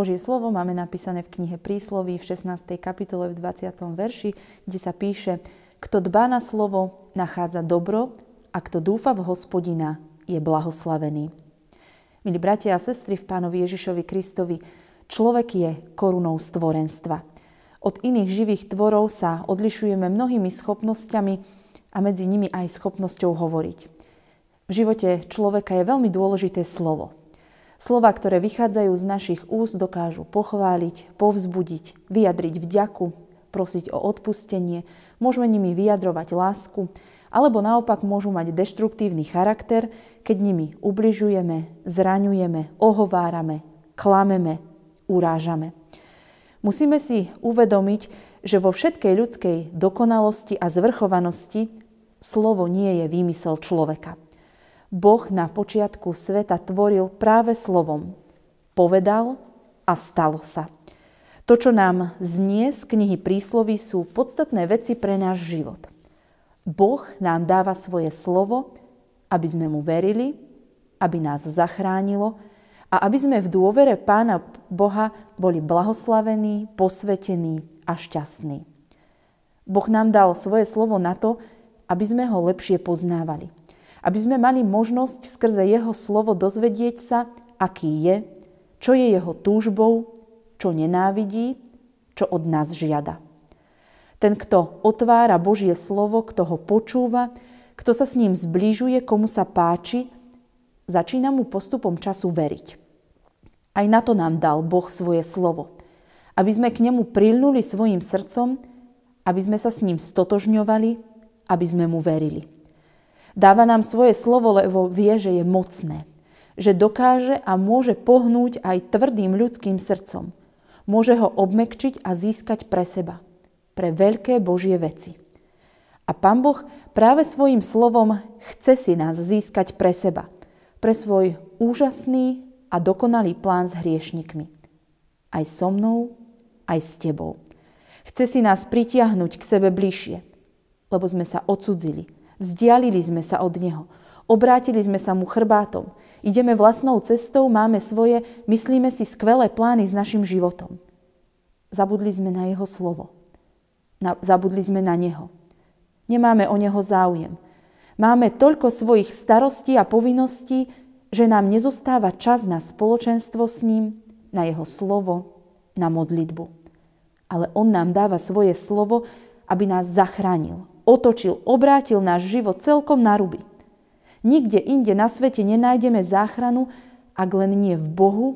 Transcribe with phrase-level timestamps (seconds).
[0.00, 2.80] Božie slovo máme napísané v knihe Prísloví v 16.
[2.80, 3.68] kapitole v 20.
[3.92, 4.32] verši,
[4.64, 5.44] kde sa píše
[5.76, 8.16] Kto dbá na slovo, nachádza dobro
[8.48, 11.28] a kto dúfa v hospodina, je blahoslavený.
[12.24, 14.56] Milí bratia a sestry v pánovi Ježišovi Kristovi,
[15.04, 17.20] človek je korunou stvorenstva.
[17.84, 21.34] Od iných živých tvorov sa odlišujeme mnohými schopnosťami
[21.92, 23.78] a medzi nimi aj schopnosťou hovoriť.
[24.64, 27.19] V živote človeka je veľmi dôležité slovo.
[27.80, 33.16] Slova, ktoré vychádzajú z našich úst, dokážu pochváliť, povzbudiť, vyjadriť vďaku,
[33.48, 34.84] prosiť o odpustenie,
[35.16, 36.92] môžeme nimi vyjadrovať lásku,
[37.32, 39.88] alebo naopak môžu mať deštruktívny charakter,
[40.28, 43.64] keď nimi ubližujeme, zraňujeme, ohovárame,
[43.96, 44.60] klameme,
[45.08, 45.72] urážame.
[46.60, 48.02] Musíme si uvedomiť,
[48.44, 51.72] že vo všetkej ľudskej dokonalosti a zvrchovanosti
[52.20, 54.20] slovo nie je výmysel človeka.
[54.90, 58.18] Boh na počiatku sveta tvoril práve slovom.
[58.74, 59.38] Povedal
[59.86, 60.66] a stalo sa.
[61.46, 65.78] To, čo nám znie z knihy prísloví, sú podstatné veci pre náš život.
[66.66, 68.74] Boh nám dáva svoje slovo,
[69.30, 70.34] aby sme mu verili,
[70.98, 72.38] aby nás zachránilo
[72.90, 78.66] a aby sme v dôvere Pána Boha boli blahoslavení, posvetení a šťastní.
[79.70, 81.38] Boh nám dal svoje slovo na to,
[81.86, 83.59] aby sme ho lepšie poznávali
[84.00, 87.18] aby sme mali možnosť skrze jeho slovo dozvedieť sa,
[87.60, 88.16] aký je,
[88.80, 90.16] čo je jeho túžbou,
[90.56, 91.60] čo nenávidí,
[92.16, 93.20] čo od nás žiada.
[94.20, 97.32] Ten, kto otvára Božie slovo, kto ho počúva,
[97.76, 100.12] kto sa s ním zbližuje, komu sa páči,
[100.84, 102.76] začína mu postupom času veriť.
[103.72, 105.80] Aj na to nám dal Boh svoje slovo.
[106.36, 108.60] Aby sme k nemu prilnuli svojim srdcom,
[109.24, 110.90] aby sme sa s ním stotožňovali,
[111.48, 112.59] aby sme mu verili.
[113.38, 116.06] Dáva nám svoje slovo, lebo vie, že je mocné.
[116.58, 120.34] Že dokáže a môže pohnúť aj tvrdým ľudským srdcom.
[120.90, 123.22] Môže ho obmekčiť a získať pre seba.
[123.78, 125.14] Pre veľké Božie veci.
[126.04, 126.58] A Pán Boh
[126.90, 130.26] práve svojim slovom chce si nás získať pre seba.
[130.82, 134.50] Pre svoj úžasný a dokonalý plán s hriešnikmi.
[135.30, 136.18] Aj so mnou,
[136.66, 137.38] aj s tebou.
[138.02, 140.18] Chce si nás pritiahnuť k sebe bližšie,
[140.90, 143.84] lebo sme sa odsudzili– Vzdialili sme sa od Neho.
[144.24, 145.92] Obrátili sme sa mu chrbátom.
[146.24, 150.80] Ideme vlastnou cestou, máme svoje, myslíme si skvelé plány s našim životom.
[151.68, 153.12] Zabudli sme na Jeho slovo.
[154.00, 155.28] Na, zabudli sme na Neho.
[156.08, 157.36] Nemáme o Neho záujem.
[158.00, 160.72] Máme toľko svojich starostí a povinností,
[161.12, 164.00] že nám nezostáva čas na spoločenstvo s ním,
[164.32, 165.36] na Jeho slovo,
[165.76, 166.48] na modlitbu.
[167.28, 169.04] Ale On nám dáva svoje slovo,
[169.46, 173.38] aby nás zachránil, otočil, obrátil náš život celkom na ruby.
[174.26, 176.68] Nikde inde na svete nenájdeme záchranu,
[177.14, 178.28] ak len nie v Bohu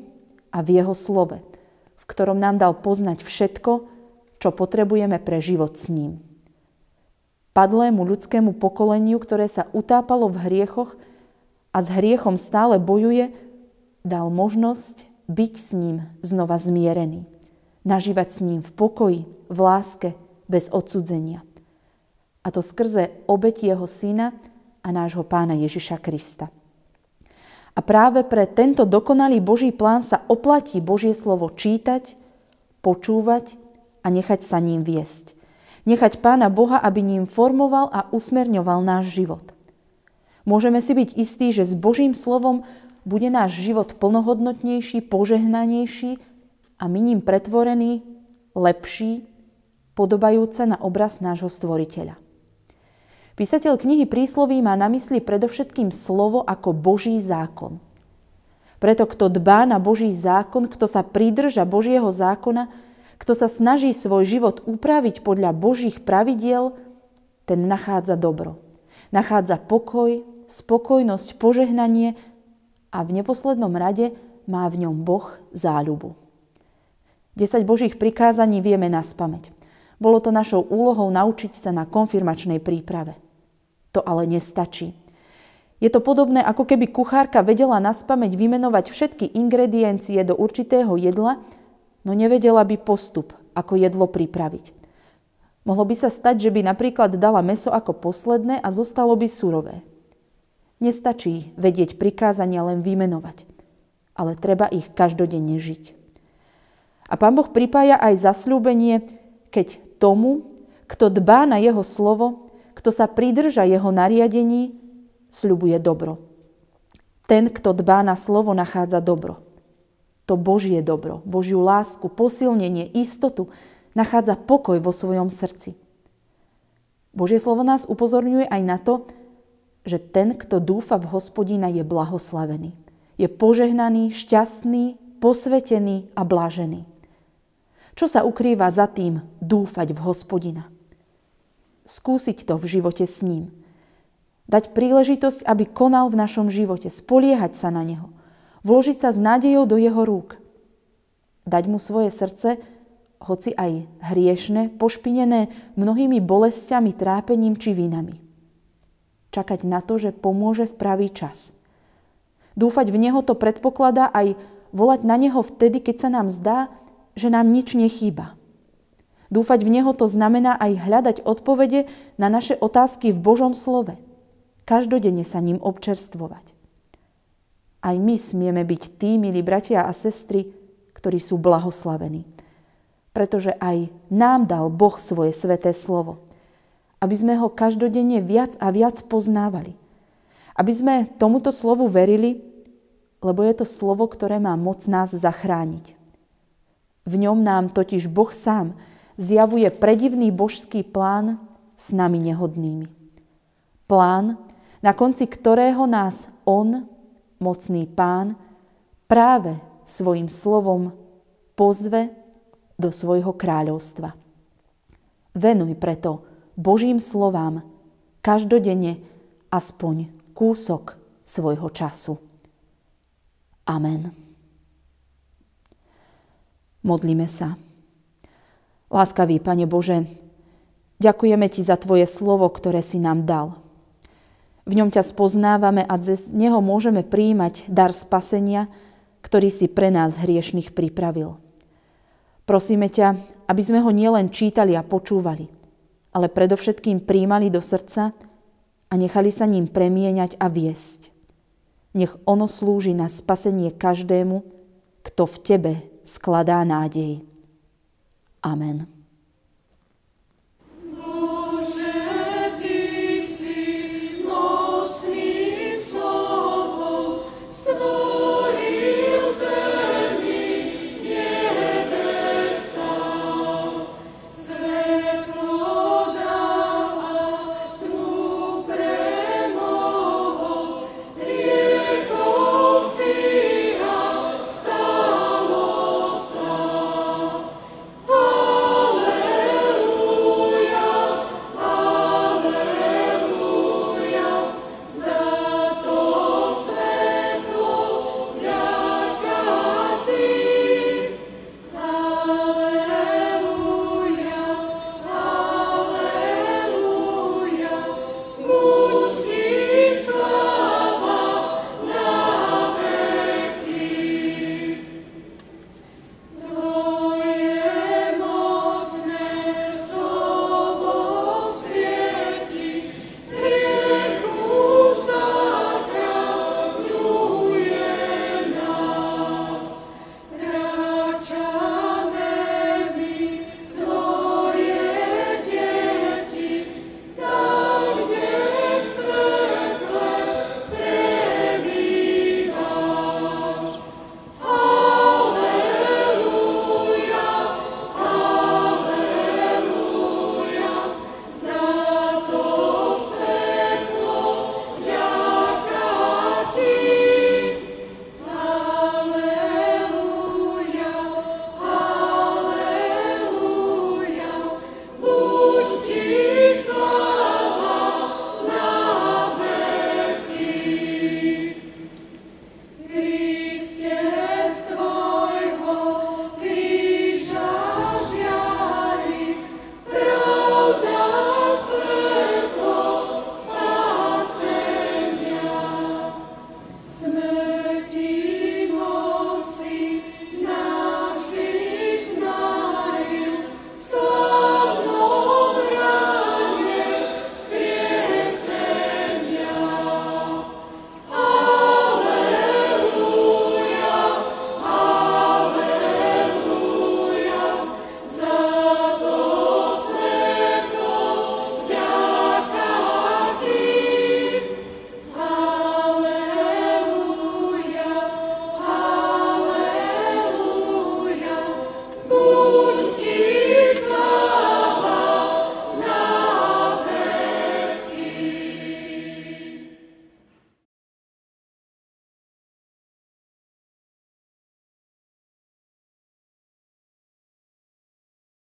[0.49, 1.43] a v Jeho slove,
[1.99, 3.91] v ktorom nám dal poznať všetko,
[4.39, 6.23] čo potrebujeme pre život s ním.
[7.55, 10.99] Padlému ľudskému pokoleniu, ktoré sa utápalo v hriechoch
[11.71, 13.31] a s hriechom stále bojuje,
[14.03, 17.23] dal možnosť byť s ním znova zmierený.
[17.87, 20.09] Nažívať s ním v pokoji, v láske,
[20.49, 21.45] bez odsudzenia
[22.45, 24.37] a to skrze obeti jeho syna
[24.85, 26.53] a nášho pána Ježiša Krista.
[27.75, 32.15] A práve pre tento dokonalý Boží plán sa oplatí Božie slovo čítať,
[32.85, 33.57] počúvať
[34.05, 35.33] a nechať sa ním viesť.
[35.89, 39.53] Nechať Pána Boha, aby ním formoval a usmerňoval náš život.
[40.45, 42.65] Môžeme si byť istí, že s Božím slovom
[43.05, 46.17] bude náš život plnohodnotnejší, požehnanejší
[46.81, 48.01] a my ním pretvorený,
[48.57, 49.29] lepší,
[49.93, 52.24] podobajúce na obraz nášho stvoriteľa.
[53.35, 57.83] Písateľ knihy prísloví má na mysli predovšetkým slovo ako Boží zákon.
[58.79, 62.71] Preto kto dbá na Boží zákon, kto sa pridrža Božieho zákona,
[63.19, 66.79] kto sa snaží svoj život upraviť podľa Božích pravidiel,
[67.43, 68.59] ten nachádza dobro.
[69.11, 72.15] Nachádza pokoj, spokojnosť, požehnanie
[72.91, 74.15] a v neposlednom rade
[74.47, 76.15] má v ňom Boh záľubu.
[77.35, 79.51] 10 Božích prikázaní vieme na spameť.
[79.99, 83.24] Bolo to našou úlohou naučiť sa na konfirmačnej príprave.
[83.95, 84.91] To ale nestačí.
[85.79, 91.39] Je to podobné, ako keby kuchárka vedela na spameť vymenovať všetky ingrediencie do určitého jedla,
[92.03, 94.75] no nevedela by postup, ako jedlo pripraviť.
[95.63, 99.79] Mohlo by sa stať, že by napríklad dala meso ako posledné a zostalo by surové.
[100.83, 103.47] Nestačí vedieť prikázania len vymenovať,
[104.11, 105.95] ale treba ich každodenne žiť.
[107.07, 109.07] A pán Boh pripája aj zasľúbenie,
[109.55, 110.51] keď tomu,
[110.85, 112.44] kto dbá na jeho slovo,
[112.85, 114.77] kto sa pridrža jeho nariadení,
[115.33, 116.21] sľubuje dobro.
[117.25, 119.41] Ten, kto dbá na slovo, nachádza dobro.
[120.29, 123.49] to Božie dobro, Božiu lásku, posilnenie, istotu,
[123.97, 125.73] nachádza pokoj vo svojom srdci.
[127.09, 129.09] Božie slovo nás upozorňuje aj na to,
[129.81, 132.77] že ten, kto dúfa v hospodina, je blahoslavený.
[133.17, 136.85] Je požehnaný, šťastný, posvetený a blážený.
[137.97, 140.74] Čo sa ukrýva za tým dúfať v hospodina?
[141.85, 143.53] Skúsiť to v živote s ním.
[144.45, 148.09] Dať príležitosť, aby konal v našom živote, spoliehať sa na neho.
[148.65, 150.41] Vložiť sa s nádejou do jeho rúk.
[151.45, 152.57] Dať mu svoje srdce,
[153.21, 158.21] hoci aj hriešne, pošpinené mnohými bolestiami, trápením či vinami.
[159.33, 161.53] Čakať na to, že pomôže v pravý čas.
[162.57, 164.37] Dúfať v Neho to predpokladá aj
[164.73, 166.71] volať na Neho vtedy, keď sa nám zdá,
[167.13, 168.37] že nám nič nechýba.
[169.35, 173.99] Dúfať v Neho to znamená aj hľadať odpovede na naše otázky v Božom slove.
[174.63, 176.55] Každodenne sa ním občerstvovať.
[177.83, 180.55] Aj my smieme byť tí, milí bratia a sestry,
[180.95, 182.23] ktorí sú blahoslavení.
[183.11, 186.23] Pretože aj nám dal Boh svoje sveté slovo.
[187.03, 189.75] Aby sme ho každodenne viac a viac poznávali.
[190.55, 192.39] Aby sme tomuto slovu verili,
[193.19, 195.91] lebo je to slovo, ktoré má moc nás zachrániť.
[197.03, 201.39] V ňom nám totiž Boh sám zjavuje predivný božský plán
[201.75, 202.87] s nami nehodnými.
[203.85, 204.39] Plán,
[204.79, 206.87] na konci ktorého nás On,
[207.39, 208.39] mocný pán,
[209.05, 210.93] práve svojim slovom
[211.53, 212.09] pozve
[212.75, 214.17] do svojho kráľovstva.
[215.35, 216.25] Venuj preto
[216.55, 217.63] Božím slovám
[218.23, 219.03] každodenne
[219.51, 220.95] aspoň kúsok
[221.27, 222.15] svojho času.
[223.67, 224.11] Amen.
[226.85, 227.64] Modlíme sa.
[228.93, 230.05] Láskavý Pane Bože,
[231.01, 233.57] ďakujeme Ti za Tvoje slovo, ktoré si nám dal.
[234.65, 238.65] V ňom ťa spoznávame a z neho môžeme príjmať dar spasenia,
[239.21, 241.37] ktorý si pre nás hriešných pripravil.
[242.45, 243.17] Prosíme ťa,
[243.49, 245.49] aby sme ho nielen čítali a počúvali,
[246.13, 248.13] ale predovšetkým príjmali do srdca
[248.89, 251.09] a nechali sa ním premieňať a viesť.
[251.97, 254.45] Nech ono slúži na spasenie každému,
[255.01, 255.73] kto v Tebe
[256.05, 257.25] skladá nádej.
[258.45, 258.94] Amen.